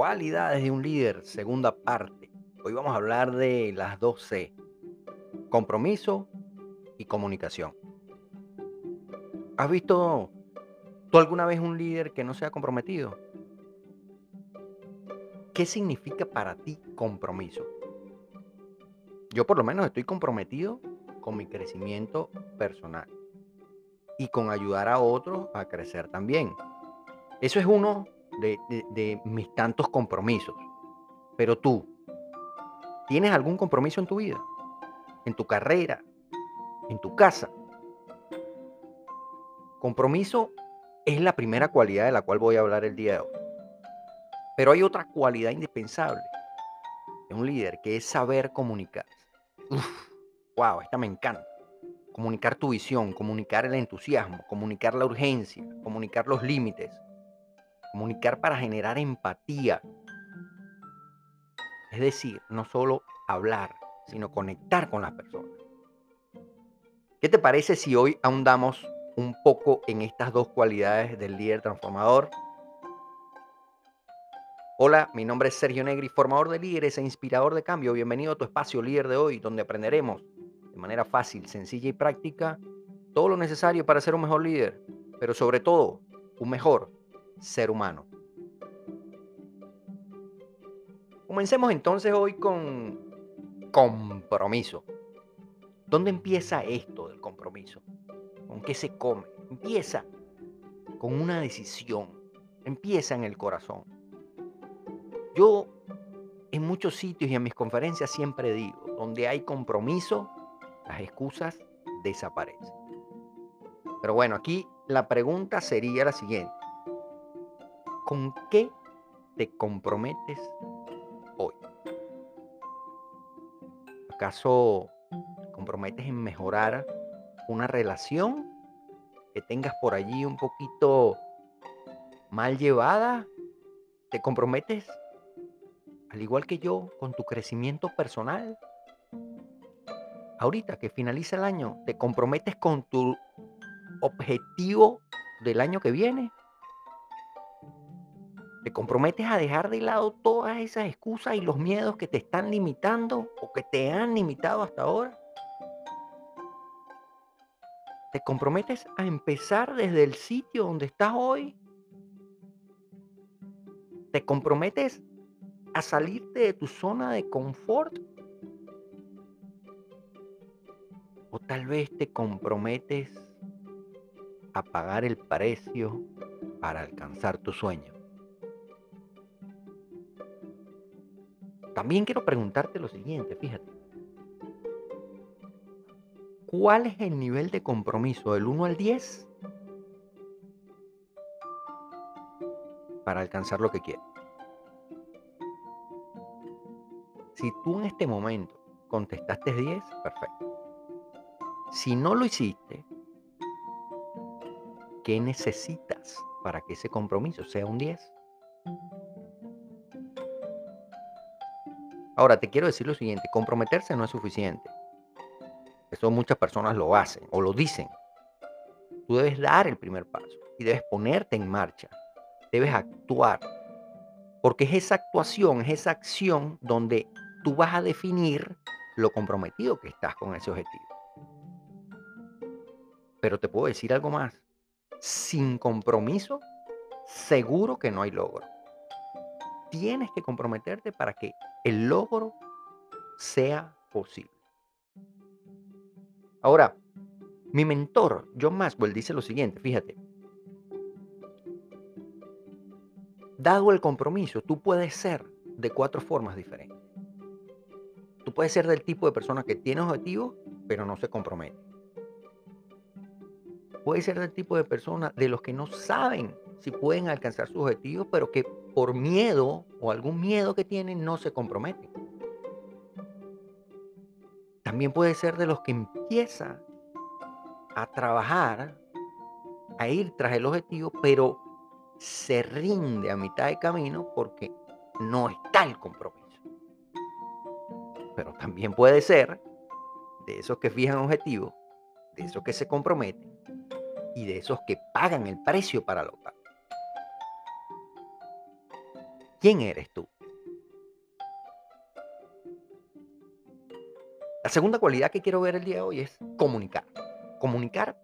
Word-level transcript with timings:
Cualidades 0.00 0.62
de 0.62 0.70
un 0.70 0.82
líder, 0.82 1.26
segunda 1.26 1.76
parte. 1.76 2.30
Hoy 2.64 2.72
vamos 2.72 2.92
a 2.92 2.96
hablar 2.96 3.32
de 3.32 3.70
las 3.74 4.00
dos 4.00 4.22
C. 4.22 4.54
Compromiso 5.50 6.26
y 6.96 7.04
comunicación. 7.04 7.74
¿Has 9.58 9.70
visto 9.70 10.30
tú 11.10 11.18
alguna 11.18 11.44
vez 11.44 11.60
un 11.60 11.76
líder 11.76 12.12
que 12.12 12.24
no 12.24 12.32
se 12.32 12.46
ha 12.46 12.50
comprometido? 12.50 13.18
¿Qué 15.52 15.66
significa 15.66 16.24
para 16.24 16.54
ti 16.54 16.80
compromiso? 16.94 17.66
Yo 19.34 19.46
por 19.46 19.58
lo 19.58 19.64
menos 19.64 19.84
estoy 19.84 20.04
comprometido 20.04 20.80
con 21.20 21.36
mi 21.36 21.46
crecimiento 21.46 22.30
personal 22.56 23.06
y 24.18 24.28
con 24.28 24.48
ayudar 24.48 24.88
a 24.88 24.98
otros 24.98 25.48
a 25.52 25.66
crecer 25.66 26.08
también. 26.08 26.54
Eso 27.42 27.60
es 27.60 27.66
uno 27.66 28.06
de, 28.38 29.20
mis 29.24 29.54
tantos 29.54 29.88
compromisos. 29.88 30.54
Pero 31.36 31.58
tú, 31.58 31.86
¿tienes 33.08 33.32
algún 33.32 33.56
compromiso 33.56 34.00
en 34.00 34.06
tu 34.06 34.16
vida? 34.16 34.40
¿En 35.24 35.34
tu 35.34 35.46
carrera? 35.46 36.02
¿En 36.88 37.00
tu 37.00 37.14
casa? 37.16 37.50
Compromiso 39.80 40.52
es 41.06 41.20
la 41.20 41.34
primera 41.34 41.68
cualidad 41.68 42.04
de 42.06 42.12
la 42.12 42.22
cual 42.22 42.38
voy 42.38 42.56
a 42.56 42.60
hablar 42.60 42.84
el 42.84 42.96
día 42.96 43.14
de 43.14 43.20
hoy. 43.20 43.28
Pero 44.56 44.72
hay 44.72 44.82
otra 44.82 45.06
cualidad 45.06 45.50
indispensable 45.50 46.20
de 47.28 47.34
un 47.34 47.46
líder 47.46 47.80
que 47.82 47.96
es 47.96 48.04
saber 48.04 48.52
comunicar. 48.52 49.06
Uf, 49.70 50.10
wow, 50.56 50.80
esta 50.82 50.98
me 50.98 51.06
encanta. 51.06 51.46
Comunicar 52.12 52.56
tu 52.56 52.70
visión, 52.70 53.12
comunicar 53.12 53.64
el 53.64 53.74
entusiasmo, 53.74 54.44
comunicar 54.48 54.94
la 54.94 55.06
urgencia, 55.06 55.64
comunicar 55.82 56.26
los 56.26 56.42
límites, 56.42 56.90
comunicar 57.92 58.40
para 58.40 58.56
generar 58.56 58.98
empatía. 58.98 59.80
Es 61.90 62.00
decir, 62.00 62.40
no 62.48 62.64
solo 62.64 63.02
hablar, 63.28 63.74
sino 64.06 64.30
conectar 64.30 64.90
con 64.90 65.02
las 65.02 65.12
personas. 65.12 65.50
¿Qué 67.20 67.28
te 67.28 67.38
parece 67.38 67.76
si 67.76 67.94
hoy 67.96 68.18
ahondamos 68.22 68.86
un 69.16 69.34
poco 69.44 69.82
en 69.86 70.02
estas 70.02 70.32
dos 70.32 70.48
cualidades 70.48 71.18
del 71.18 71.36
líder 71.36 71.60
transformador? 71.60 72.30
Hola, 74.78 75.10
mi 75.12 75.26
nombre 75.26 75.48
es 75.48 75.54
Sergio 75.54 75.84
Negri, 75.84 76.08
formador 76.08 76.48
de 76.48 76.58
líderes 76.58 76.96
e 76.96 77.02
inspirador 77.02 77.54
de 77.54 77.62
cambio. 77.62 77.92
Bienvenido 77.92 78.32
a 78.32 78.36
tu 78.36 78.44
espacio 78.44 78.80
líder 78.80 79.08
de 79.08 79.16
hoy, 79.16 79.38
donde 79.38 79.62
aprenderemos 79.62 80.24
de 80.72 80.78
manera 80.78 81.04
fácil, 81.04 81.46
sencilla 81.46 81.90
y 81.90 81.92
práctica 81.92 82.58
todo 83.12 83.28
lo 83.28 83.36
necesario 83.36 83.84
para 83.84 84.00
ser 84.00 84.14
un 84.14 84.22
mejor 84.22 84.42
líder, 84.42 84.80
pero 85.18 85.34
sobre 85.34 85.60
todo 85.60 86.00
un 86.38 86.48
mejor 86.48 86.90
ser 87.40 87.70
humano. 87.70 88.06
Comencemos 91.26 91.70
entonces 91.70 92.12
hoy 92.12 92.34
con 92.34 93.10
compromiso. 93.70 94.84
¿Dónde 95.86 96.10
empieza 96.10 96.62
esto 96.62 97.08
del 97.08 97.20
compromiso? 97.20 97.80
¿Con 98.46 98.62
qué 98.62 98.74
se 98.74 98.96
come? 98.96 99.24
Empieza 99.48 100.04
con 100.98 101.20
una 101.20 101.40
decisión, 101.40 102.10
empieza 102.64 103.14
en 103.14 103.24
el 103.24 103.36
corazón. 103.36 103.84
Yo 105.34 105.66
en 106.52 106.62
muchos 106.66 106.96
sitios 106.96 107.30
y 107.30 107.34
en 107.34 107.42
mis 107.42 107.54
conferencias 107.54 108.10
siempre 108.10 108.52
digo, 108.52 108.78
donde 108.98 109.28
hay 109.28 109.40
compromiso, 109.42 110.28
las 110.86 111.00
excusas 111.00 111.58
desaparecen. 112.02 112.74
Pero 114.02 114.14
bueno, 114.14 114.34
aquí 114.34 114.66
la 114.88 115.08
pregunta 115.08 115.60
sería 115.60 116.04
la 116.04 116.12
siguiente. 116.12 116.59
¿Con 118.04 118.34
qué 118.50 118.70
te 119.36 119.56
comprometes 119.56 120.40
hoy? 121.36 121.54
¿Acaso 124.14 124.88
te 125.10 125.52
comprometes 125.52 126.06
en 126.06 126.16
mejorar 126.16 126.86
una 127.48 127.66
relación 127.66 128.50
que 129.34 129.42
tengas 129.42 129.74
por 129.80 129.94
allí 129.94 130.24
un 130.24 130.36
poquito 130.36 131.16
mal 132.30 132.58
llevada? 132.58 133.26
¿Te 134.10 134.20
comprometes, 134.20 134.88
al 136.10 136.20
igual 136.20 136.46
que 136.46 136.58
yo, 136.58 136.88
con 136.98 137.12
tu 137.12 137.24
crecimiento 137.24 137.88
personal? 137.96 138.58
Ahorita 140.38 140.78
que 140.78 140.88
finaliza 140.88 141.36
el 141.36 141.44
año, 141.44 141.82
¿te 141.86 141.96
comprometes 141.96 142.56
con 142.56 142.82
tu 142.84 143.14
objetivo 144.00 145.00
del 145.44 145.60
año 145.60 145.80
que 145.80 145.90
viene? 145.90 146.32
¿Te 148.62 148.72
comprometes 148.72 149.26
a 149.26 149.38
dejar 149.38 149.70
de 149.70 149.80
lado 149.80 150.12
todas 150.12 150.58
esas 150.58 150.86
excusas 150.86 151.34
y 151.34 151.40
los 151.40 151.56
miedos 151.56 151.96
que 151.96 152.06
te 152.06 152.18
están 152.18 152.50
limitando 152.50 153.30
o 153.40 153.52
que 153.52 153.62
te 153.62 153.90
han 153.90 154.14
limitado 154.14 154.62
hasta 154.62 154.82
ahora? 154.82 155.18
¿Te 158.12 158.20
comprometes 158.20 158.86
a 158.98 159.06
empezar 159.06 159.74
desde 159.74 160.02
el 160.02 160.14
sitio 160.14 160.64
donde 160.64 160.86
estás 160.86 161.12
hoy? 161.14 161.56
¿Te 164.12 164.24
comprometes 164.26 165.00
a 165.72 165.80
salirte 165.80 166.40
de 166.40 166.52
tu 166.52 166.66
zona 166.66 167.12
de 167.12 167.30
confort? 167.30 167.98
¿O 171.30 171.38
tal 171.38 171.66
vez 171.66 171.96
te 171.96 172.12
comprometes 172.12 173.26
a 174.52 174.62
pagar 174.62 175.04
el 175.04 175.16
precio 175.16 176.02
para 176.60 176.80
alcanzar 176.80 177.38
tu 177.38 177.52
sueño? 177.52 177.99
También 181.80 182.04
quiero 182.04 182.26
preguntarte 182.26 182.78
lo 182.78 182.88
siguiente, 182.88 183.34
fíjate. 183.36 183.72
¿Cuál 186.44 186.84
es 186.84 187.00
el 187.00 187.18
nivel 187.18 187.48
de 187.48 187.62
compromiso 187.62 188.34
del 188.34 188.48
1 188.48 188.66
al 188.66 188.76
10 188.76 189.26
para 193.02 193.22
alcanzar 193.22 193.62
lo 193.62 193.70
que 193.70 193.80
quieres? 193.80 194.04
Si 197.32 197.50
tú 197.64 197.78
en 197.78 197.86
este 197.86 198.06
momento 198.06 198.54
contestaste 198.88 199.50
10, 199.54 199.82
perfecto. 200.02 200.58
Si 201.72 201.96
no 201.96 202.14
lo 202.14 202.26
hiciste, 202.26 202.84
¿qué 205.02 205.18
necesitas 205.18 206.22
para 206.44 206.60
que 206.60 206.74
ese 206.74 206.90
compromiso 206.90 207.42
sea 207.44 207.64
un 207.64 207.78
10? 207.78 208.12
Ahora, 212.20 212.38
te 212.38 212.50
quiero 212.50 212.66
decir 212.66 212.86
lo 212.86 212.92
siguiente, 212.92 213.30
comprometerse 213.32 213.96
no 213.96 214.04
es 214.04 214.10
suficiente. 214.10 214.68
Eso 215.90 216.10
muchas 216.10 216.36
personas 216.36 216.76
lo 216.76 216.94
hacen 216.94 217.26
o 217.30 217.40
lo 217.40 217.54
dicen. 217.54 217.88
Tú 219.08 219.16
debes 219.16 219.40
dar 219.40 219.66
el 219.66 219.78
primer 219.78 220.04
paso 220.04 220.36
y 220.58 220.64
debes 220.64 220.82
ponerte 220.90 221.36
en 221.36 221.48
marcha. 221.48 221.88
Debes 222.52 222.74
actuar. 222.74 223.40
Porque 224.42 224.64
es 224.64 224.74
esa 224.74 224.96
actuación, 224.96 225.62
es 225.62 225.70
esa 225.70 225.92
acción 225.92 226.58
donde 226.60 227.08
tú 227.42 227.56
vas 227.56 227.74
a 227.74 227.80
definir 227.80 228.54
lo 228.96 229.08
comprometido 229.08 229.80
que 229.80 229.88
estás 229.88 230.14
con 230.16 230.34
ese 230.34 230.50
objetivo. 230.50 230.84
Pero 233.22 233.40
te 233.40 233.48
puedo 233.48 233.64
decir 233.64 233.94
algo 233.94 234.10
más. 234.10 234.34
Sin 235.00 235.56
compromiso, 235.56 236.38
seguro 237.06 237.78
que 237.78 237.90
no 237.90 238.02
hay 238.02 238.10
logro. 238.10 238.46
Tienes 239.70 240.10
que 240.14 240.20
comprometerte 240.20 240.92
para 240.92 241.14
que 241.14 241.32
el 241.64 241.88
logro 241.88 242.34
sea 243.18 243.76
posible. 243.92 244.30
Ahora, 246.42 246.74
mi 247.52 247.64
mentor, 247.64 248.28
John 248.40 248.56
Maxwell, 248.56 248.94
dice 248.94 249.12
lo 249.12 249.20
siguiente, 249.20 249.60
fíjate. 249.60 249.96
Dado 253.36 253.72
el 253.72 253.80
compromiso, 253.80 254.42
tú 254.42 254.60
puedes 254.60 254.94
ser 254.94 255.24
de 255.56 255.70
cuatro 255.70 256.00
formas 256.00 256.36
diferentes. 256.36 256.78
Tú 258.24 258.32
puedes 258.32 258.52
ser 258.52 258.66
del 258.66 258.82
tipo 258.82 259.06
de 259.06 259.12
persona 259.12 259.42
que 259.42 259.56
tiene 259.56 259.80
objetivos, 259.80 260.34
pero 260.66 260.84
no 260.84 260.96
se 260.96 261.08
compromete. 261.08 261.58
Puedes 263.84 264.04
ser 264.04 264.20
del 264.20 264.32
tipo 264.32 264.56
de 264.56 264.64
persona 264.64 265.12
de 265.16 265.28
los 265.28 265.40
que 265.40 265.52
no 265.52 265.66
saben 265.66 266.34
si 266.60 266.70
pueden 266.70 267.08
alcanzar 267.08 267.48
sus 267.48 267.56
objetivos, 267.56 268.06
pero 268.10 268.30
que 268.30 268.44
por 268.74 268.94
miedo 268.94 269.64
o 269.80 269.90
algún 269.90 270.20
miedo 270.20 270.54
que 270.54 270.64
tienen 270.64 271.04
no 271.04 271.16
se 271.16 271.32
comprometen. 271.32 271.90
También 274.62 274.92
puede 274.92 275.14
ser 275.14 275.36
de 275.36 275.46
los 275.46 275.60
que 275.60 275.72
empieza 275.72 276.60
a 277.74 277.86
trabajar, 277.92 278.78
a 279.78 279.88
ir 279.88 280.12
tras 280.16 280.32
el 280.32 280.46
objetivo, 280.46 280.92
pero 281.02 281.40
se 281.98 282.42
rinde 282.42 283.10
a 283.10 283.16
mitad 283.16 283.48
de 283.48 283.58
camino 283.58 284.12
porque 284.14 284.52
no 285.00 285.28
está 285.28 285.64
el 285.64 285.78
compromiso. 285.78 286.40
Pero 288.14 288.32
también 288.34 288.72
puede 288.72 289.00
ser 289.00 289.40
de 290.26 290.38
esos 290.38 290.58
que 290.58 290.70
fijan 290.70 290.98
objetivos, 290.98 291.52
de 292.16 292.24
esos 292.24 292.42
que 292.42 292.52
se 292.52 292.68
comprometen 292.68 293.38
y 294.14 294.26
de 294.26 294.38
esos 294.38 294.58
que 294.66 294.78
pagan 294.92 295.26
el 295.26 295.42
precio 295.42 295.84
para 295.84 296.04
lograrlo. 296.04 296.39
¿Quién 299.40 299.62
eres 299.62 299.88
tú? 299.90 300.06
La 304.44 304.50
segunda 304.50 304.78
cualidad 304.78 305.10
que 305.10 305.22
quiero 305.22 305.40
ver 305.40 305.56
el 305.56 305.64
día 305.64 305.76
de 305.76 305.80
hoy 305.80 306.00
es 306.00 306.18
comunicar. 306.36 306.84
Comunicar 307.38 307.98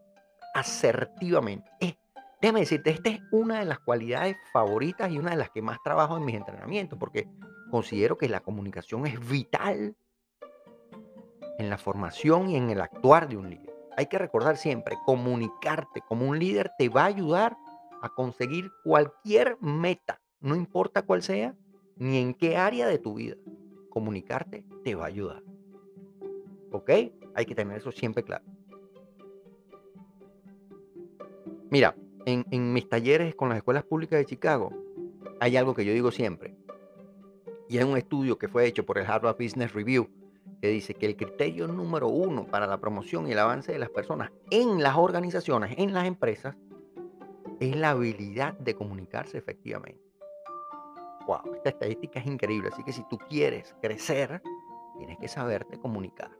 asertivamente. 0.54 1.70
Eh, 1.80 1.94
déjame 2.40 2.60
decirte, 2.60 2.88
esta 2.88 3.10
es 3.10 3.20
una 3.32 3.58
de 3.58 3.66
las 3.66 3.80
cualidades 3.80 4.38
favoritas 4.50 5.12
y 5.12 5.18
una 5.18 5.32
de 5.32 5.36
las 5.36 5.50
que 5.50 5.60
más 5.60 5.76
trabajo 5.82 6.16
en 6.16 6.24
mis 6.24 6.36
entrenamientos, 6.36 6.98
porque 6.98 7.28
considero 7.70 8.16
que 8.16 8.30
la 8.30 8.40
comunicación 8.40 9.06
es 9.06 9.20
vital 9.28 9.94
en 11.58 11.68
la 11.68 11.76
formación 11.76 12.48
y 12.48 12.56
en 12.56 12.70
el 12.70 12.80
actuar 12.80 13.28
de 13.28 13.36
un 13.36 13.50
líder. 13.50 13.74
Hay 13.94 14.06
que 14.06 14.18
recordar 14.18 14.56
siempre, 14.56 14.96
comunicarte 15.04 16.00
como 16.08 16.26
un 16.26 16.38
líder 16.38 16.70
te 16.78 16.88
va 16.88 17.02
a 17.02 17.06
ayudar 17.06 17.58
a 18.02 18.08
conseguir 18.08 18.70
cualquier 18.84 19.58
meta, 19.60 20.15
no 20.40 20.54
importa 20.54 21.02
cuál 21.02 21.22
sea, 21.22 21.54
ni 21.96 22.18
en 22.18 22.34
qué 22.34 22.56
área 22.56 22.86
de 22.86 22.98
tu 22.98 23.14
vida. 23.14 23.36
Comunicarte 23.90 24.64
te 24.84 24.94
va 24.94 25.04
a 25.04 25.08
ayudar. 25.08 25.42
¿Ok? 26.72 26.90
Hay 27.34 27.46
que 27.46 27.54
tener 27.54 27.78
eso 27.78 27.92
siempre 27.92 28.22
claro. 28.22 28.44
Mira, 31.70 31.96
en, 32.26 32.44
en 32.50 32.72
mis 32.72 32.88
talleres 32.88 33.34
con 33.34 33.48
las 33.48 33.58
escuelas 33.58 33.84
públicas 33.84 34.18
de 34.18 34.26
Chicago, 34.26 34.70
hay 35.40 35.56
algo 35.56 35.74
que 35.74 35.84
yo 35.84 35.92
digo 35.92 36.10
siempre. 36.10 36.54
Y 37.68 37.78
es 37.78 37.84
un 37.84 37.96
estudio 37.96 38.38
que 38.38 38.48
fue 38.48 38.66
hecho 38.66 38.86
por 38.86 38.98
el 38.98 39.06
Harvard 39.06 39.36
Business 39.38 39.72
Review 39.72 40.08
que 40.60 40.68
dice 40.68 40.94
que 40.94 41.06
el 41.06 41.16
criterio 41.16 41.66
número 41.66 42.08
uno 42.08 42.46
para 42.46 42.66
la 42.66 42.80
promoción 42.80 43.26
y 43.26 43.32
el 43.32 43.38
avance 43.38 43.72
de 43.72 43.78
las 43.78 43.90
personas 43.90 44.30
en 44.50 44.82
las 44.82 44.96
organizaciones, 44.96 45.74
en 45.76 45.92
las 45.92 46.06
empresas, 46.06 46.56
es 47.60 47.76
la 47.76 47.90
habilidad 47.90 48.54
de 48.58 48.74
comunicarse 48.74 49.38
efectivamente. 49.38 50.05
Wow, 51.26 51.54
esta 51.54 51.70
estadística 51.70 52.20
es 52.20 52.26
increíble. 52.26 52.70
Así 52.72 52.82
que 52.84 52.92
si 52.92 53.02
tú 53.04 53.18
quieres 53.18 53.74
crecer, 53.80 54.42
tienes 54.96 55.18
que 55.18 55.28
saberte 55.28 55.78
comunicar. 55.78 56.30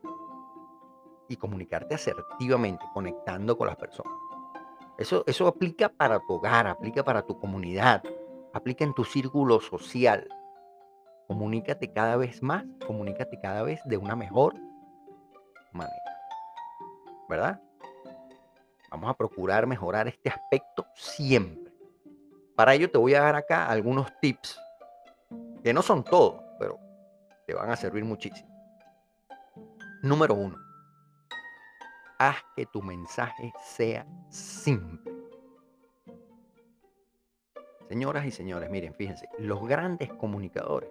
Y 1.29 1.37
comunicarte 1.37 1.94
asertivamente, 1.94 2.85
conectando 2.94 3.59
con 3.59 3.67
las 3.67 3.77
personas. 3.77 4.12
Eso, 4.99 5.25
eso 5.27 5.47
aplica 5.47 5.88
para 5.88 6.21
tu 6.21 6.35
hogar, 6.35 6.67
aplica 6.67 7.05
para 7.05 7.23
tu 7.23 7.38
comunidad, 7.38 8.03
aplica 8.55 8.85
en 8.85 8.94
tu 8.94 9.05
círculo 9.05 9.61
social. 9.61 10.29
Comunícate 11.27 11.93
cada 11.93 12.17
vez 12.17 12.43
más, 12.43 12.65
comunícate 12.87 13.41
cada 13.41 13.62
vez 13.62 13.81
de 13.85 13.97
una 13.97 14.15
mejor 14.15 14.55
manera. 15.73 15.94
¿Verdad? 17.29 17.61
Vamos 18.91 19.11
a 19.11 19.15
procurar 19.15 19.67
mejorar 19.67 20.06
este 20.06 20.31
aspecto 20.31 20.87
siempre. 20.94 21.73
Para 22.55 22.75
ello 22.75 22.91
te 22.91 22.97
voy 22.97 23.15
a 23.15 23.21
dar 23.21 23.37
acá 23.37 23.69
algunos 23.69 24.09
tips, 24.21 24.59
que 25.67 25.75
no 25.75 25.83
son 25.83 26.05
todos, 26.05 26.41
pero 26.61 26.79
te 27.45 27.53
van 27.53 27.69
a 27.71 27.75
servir 27.75 28.05
muchísimo. 28.05 28.49
Número 30.01 30.33
uno, 30.33 30.57
haz 32.21 32.37
que 32.55 32.67
tu 32.67 32.81
mensaje 32.81 33.53
sea 33.65 34.07
simple. 34.29 35.13
Señoras 37.89 38.27
y 38.27 38.31
señores, 38.31 38.71
miren, 38.71 38.95
fíjense, 38.95 39.29
los 39.41 39.67
grandes 39.67 40.13
comunicadores 40.13 40.89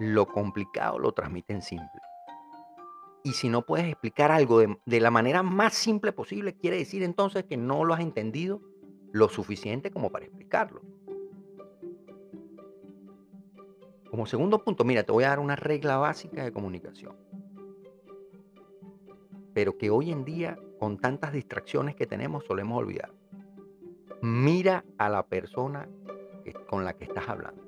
lo 0.00 0.26
complicado 0.26 0.98
lo 0.98 1.12
transmiten 1.12 1.62
simple. 1.62 2.00
Y 3.22 3.34
si 3.34 3.48
no 3.48 3.62
puedes 3.62 3.86
explicar 3.86 4.32
algo 4.32 4.58
de, 4.58 5.00
la 5.00 5.12
manera 5.12 5.44
más 5.44 5.74
simple 5.74 6.10
posible, 6.10 6.56
quiere 6.56 6.78
decir 6.78 7.04
entonces 7.04 7.44
que 7.44 7.56
no 7.56 7.84
lo 7.84 7.94
has 7.94 8.00
entendido 8.00 8.60
lo 9.12 9.28
suficiente 9.28 9.92
como 9.92 10.10
para 10.10 10.24
explicarlo. 10.24 10.97
Como 14.10 14.26
segundo 14.26 14.64
punto, 14.64 14.84
mira, 14.84 15.02
te 15.02 15.12
voy 15.12 15.24
a 15.24 15.28
dar 15.28 15.40
una 15.40 15.56
regla 15.56 15.98
básica 15.98 16.44
de 16.44 16.52
comunicación. 16.52 17.14
Pero 19.52 19.76
que 19.76 19.90
hoy 19.90 20.10
en 20.10 20.24
día, 20.24 20.58
con 20.78 20.98
tantas 20.98 21.32
distracciones 21.32 21.94
que 21.94 22.06
tenemos, 22.06 22.44
solemos 22.44 22.78
olvidar. 22.78 23.12
Mira 24.22 24.84
a 24.96 25.08
la 25.08 25.26
persona 25.26 25.88
con 26.66 26.84
la 26.84 26.94
que 26.94 27.04
estás 27.04 27.28
hablando. 27.28 27.62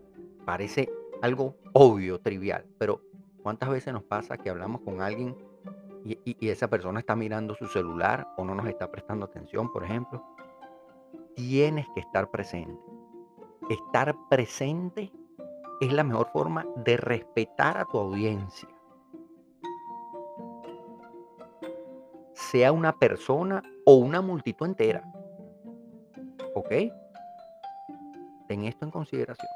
Parece 0.44 0.90
algo 1.22 1.56
obvio, 1.72 2.20
trivial, 2.20 2.64
pero 2.78 3.02
¿cuántas 3.42 3.68
veces 3.68 3.92
nos 3.92 4.02
pasa 4.02 4.38
que 4.38 4.50
hablamos 4.50 4.80
con 4.82 5.02
alguien 5.02 5.36
y, 6.04 6.18
esa 6.48 6.68
persona 6.68 7.00
está 7.00 7.14
mirando 7.14 7.54
su 7.54 7.66
celular 7.66 8.26
o 8.38 8.44
no 8.44 8.54
nos 8.54 8.66
está 8.66 8.90
prestando 8.90 9.26
atención, 9.26 9.70
por 9.70 9.84
ejemplo? 9.84 10.24
Tienes 11.34 11.86
que 11.94 12.00
estar 12.00 12.30
presente. 12.30 12.80
Estar 13.68 14.16
presente 14.28 15.12
es 15.80 15.92
la 15.92 16.04
mejor 16.04 16.28
forma 16.28 16.66
de 16.76 16.96
respetar 16.98 17.78
a 17.78 17.86
tu 17.86 17.98
audiencia. 17.98 18.68
Sea 22.34 22.72
una 22.72 22.92
persona 22.92 23.62
o 23.86 23.94
una 23.94 24.20
multitud 24.20 24.66
entera. 24.66 25.02
¿Ok? 26.54 26.70
Ten 28.46 28.64
esto 28.64 28.84
en 28.84 28.90
consideración. 28.90 29.48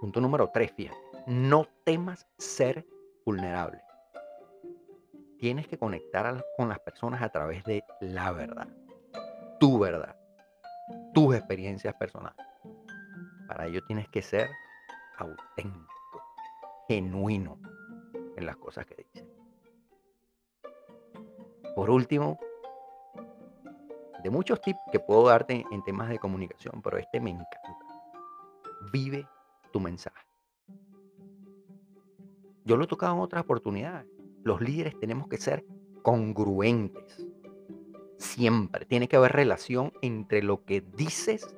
Punto 0.00 0.20
número 0.20 0.50
tres, 0.52 0.72
fíjate. 0.72 0.98
No 1.26 1.66
temas 1.84 2.26
ser 2.38 2.86
vulnerable. 3.24 3.82
Tienes 5.38 5.68
que 5.68 5.78
conectar 5.78 6.44
con 6.56 6.68
las 6.68 6.80
personas 6.80 7.22
a 7.22 7.28
través 7.28 7.62
de 7.64 7.84
la 8.00 8.32
verdad. 8.32 8.68
Tu 9.58 9.78
verdad. 9.78 10.16
Tus 11.14 11.34
experiencias 11.34 11.94
personales. 11.94 12.46
Para 13.46 13.66
ello 13.66 13.80
tienes 13.86 14.08
que 14.08 14.22
ser 14.22 14.48
auténtico, 15.20 16.22
genuino 16.88 17.58
en 18.36 18.46
las 18.46 18.56
cosas 18.56 18.86
que 18.86 18.96
dices. 18.96 19.24
Por 21.74 21.90
último, 21.90 22.38
de 24.22 24.30
muchos 24.30 24.60
tips 24.60 24.80
que 24.90 25.00
puedo 25.00 25.28
darte 25.28 25.64
en 25.70 25.82
temas 25.84 26.08
de 26.08 26.18
comunicación, 26.18 26.82
pero 26.82 26.98
este 26.98 27.20
me 27.20 27.30
encanta. 27.30 27.86
Vive 28.92 29.26
tu 29.72 29.80
mensaje. 29.80 30.26
Yo 32.64 32.76
lo 32.76 32.84
he 32.84 32.88
tocado 32.88 33.14
en 33.14 33.20
otras 33.20 33.42
oportunidades. 33.44 34.06
Los 34.42 34.60
líderes 34.60 34.98
tenemos 34.98 35.28
que 35.28 35.38
ser 35.38 35.64
congruentes. 36.02 37.26
Siempre 38.18 38.84
tiene 38.84 39.08
que 39.08 39.16
haber 39.16 39.32
relación 39.32 39.92
entre 40.02 40.42
lo 40.42 40.64
que 40.64 40.80
dices 40.80 41.56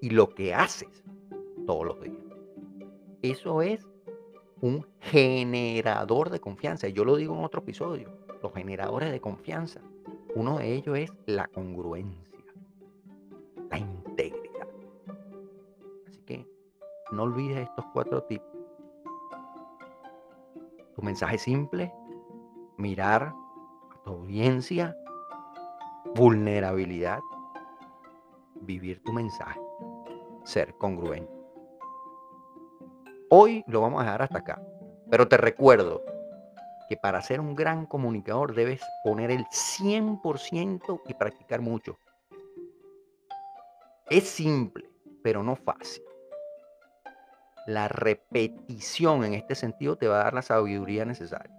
y 0.00 0.10
lo 0.10 0.28
que 0.30 0.54
haces 0.54 1.04
todos 1.68 1.84
los 1.84 2.00
días. 2.00 2.16
Eso 3.20 3.60
es 3.60 3.86
un 4.62 4.86
generador 5.00 6.30
de 6.30 6.40
confianza. 6.40 6.88
Yo 6.88 7.04
lo 7.04 7.14
digo 7.14 7.36
en 7.36 7.44
otro 7.44 7.60
episodio. 7.60 8.08
Los 8.42 8.54
generadores 8.54 9.12
de 9.12 9.20
confianza. 9.20 9.82
Uno 10.34 10.56
de 10.56 10.72
ellos 10.72 10.96
es 10.96 11.12
la 11.26 11.46
congruencia, 11.48 12.42
la 13.70 13.78
integridad. 13.78 14.48
No 17.10 17.22
olvides 17.24 17.58
estos 17.58 17.84
cuatro 17.92 18.22
tips. 18.22 18.44
Tu 20.94 21.02
mensaje 21.02 21.38
simple, 21.38 21.92
mirar 22.76 23.34
a 23.94 24.02
tu 24.04 24.10
audiencia, 24.10 24.94
vulnerabilidad, 26.14 27.20
vivir 28.60 29.02
tu 29.04 29.12
mensaje, 29.12 29.60
ser 30.44 30.74
congruente. 30.76 31.37
Hoy 33.30 33.64
lo 33.66 33.80
vamos 33.80 34.00
a 34.00 34.04
dejar 34.04 34.22
hasta 34.22 34.38
acá, 34.38 34.62
pero 35.10 35.28
te 35.28 35.36
recuerdo 35.36 36.02
que 36.88 36.96
para 36.96 37.20
ser 37.22 37.40
un 37.40 37.54
gran 37.54 37.86
comunicador 37.86 38.54
debes 38.54 38.80
poner 39.04 39.30
el 39.30 39.44
100% 39.46 41.02
y 41.06 41.14
practicar 41.14 41.60
mucho. 41.60 41.98
Es 44.08 44.28
simple, 44.28 44.88
pero 45.22 45.42
no 45.42 45.56
fácil 45.56 46.02
la 47.68 47.86
repetición 47.86 49.24
en 49.24 49.34
este 49.34 49.54
sentido 49.54 49.96
te 49.96 50.08
va 50.08 50.22
a 50.22 50.24
dar 50.24 50.32
la 50.32 50.40
sabiduría 50.40 51.04
necesaria. 51.04 51.54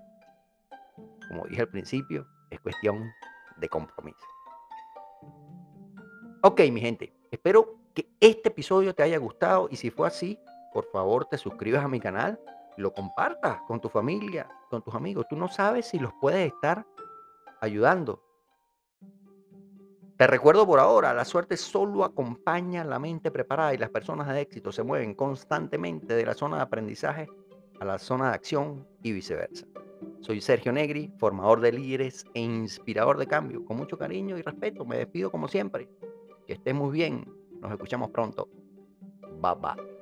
Como 1.27 1.45
dije 1.45 1.61
al 1.61 1.69
principio, 1.69 2.25
es 2.49 2.59
cuestión 2.61 3.11
de 3.57 3.69
compromiso. 3.69 4.25
Ok, 6.41 6.61
mi 6.71 6.81
gente, 6.81 7.13
espero 7.29 7.75
que 7.93 8.09
este 8.19 8.49
episodio 8.49 8.95
te 8.95 9.03
haya 9.03 9.19
gustado 9.19 9.67
y 9.69 9.75
si 9.75 9.91
fue 9.91 10.07
así, 10.07 10.39
por 10.73 10.85
favor 10.91 11.25
te 11.25 11.37
suscribas 11.37 11.83
a 11.83 11.87
mi 11.87 11.99
canal, 11.99 12.39
lo 12.77 12.93
compartas 12.93 13.61
con 13.67 13.79
tu 13.81 13.89
familia, 13.89 14.49
con 14.69 14.81
tus 14.81 14.95
amigos. 14.95 15.25
Tú 15.29 15.35
no 15.35 15.47
sabes 15.47 15.87
si 15.87 15.99
los 15.99 16.13
puedes 16.21 16.51
estar 16.53 16.85
ayudando. 17.61 18.23
Te 20.17 20.27
recuerdo 20.27 20.65
por 20.65 20.79
ahora, 20.79 21.13
la 21.13 21.23
suerte 21.23 21.55
solo 21.55 22.03
acompaña 22.03 22.83
la 22.83 22.99
mente 22.99 23.31
preparada 23.31 23.73
y 23.73 23.77
las 23.77 23.89
personas 23.89 24.27
de 24.27 24.41
éxito 24.41 24.71
se 24.71 24.83
mueven 24.83 25.13
constantemente 25.15 26.13
de 26.13 26.25
la 26.25 26.33
zona 26.33 26.57
de 26.57 26.63
aprendizaje 26.63 27.27
a 27.79 27.85
la 27.85 27.97
zona 27.97 28.29
de 28.29 28.35
acción 28.35 28.85
y 29.01 29.13
viceversa. 29.13 29.65
Soy 30.19 30.41
Sergio 30.41 30.73
Negri, 30.73 31.13
formador 31.17 31.61
de 31.61 31.71
líderes 31.71 32.25
e 32.33 32.41
inspirador 32.41 33.17
de 33.17 33.27
cambio. 33.27 33.63
Con 33.63 33.77
mucho 33.77 33.97
cariño 33.97 34.37
y 34.37 34.41
respeto 34.41 34.85
me 34.85 34.97
despido 34.97 35.31
como 35.31 35.47
siempre. 35.47 35.89
Que 36.45 36.53
estés 36.53 36.75
muy 36.75 36.91
bien. 36.91 37.25
Nos 37.61 37.71
escuchamos 37.71 38.09
pronto. 38.11 38.49
Bye 39.41 39.55
bye. 39.61 39.98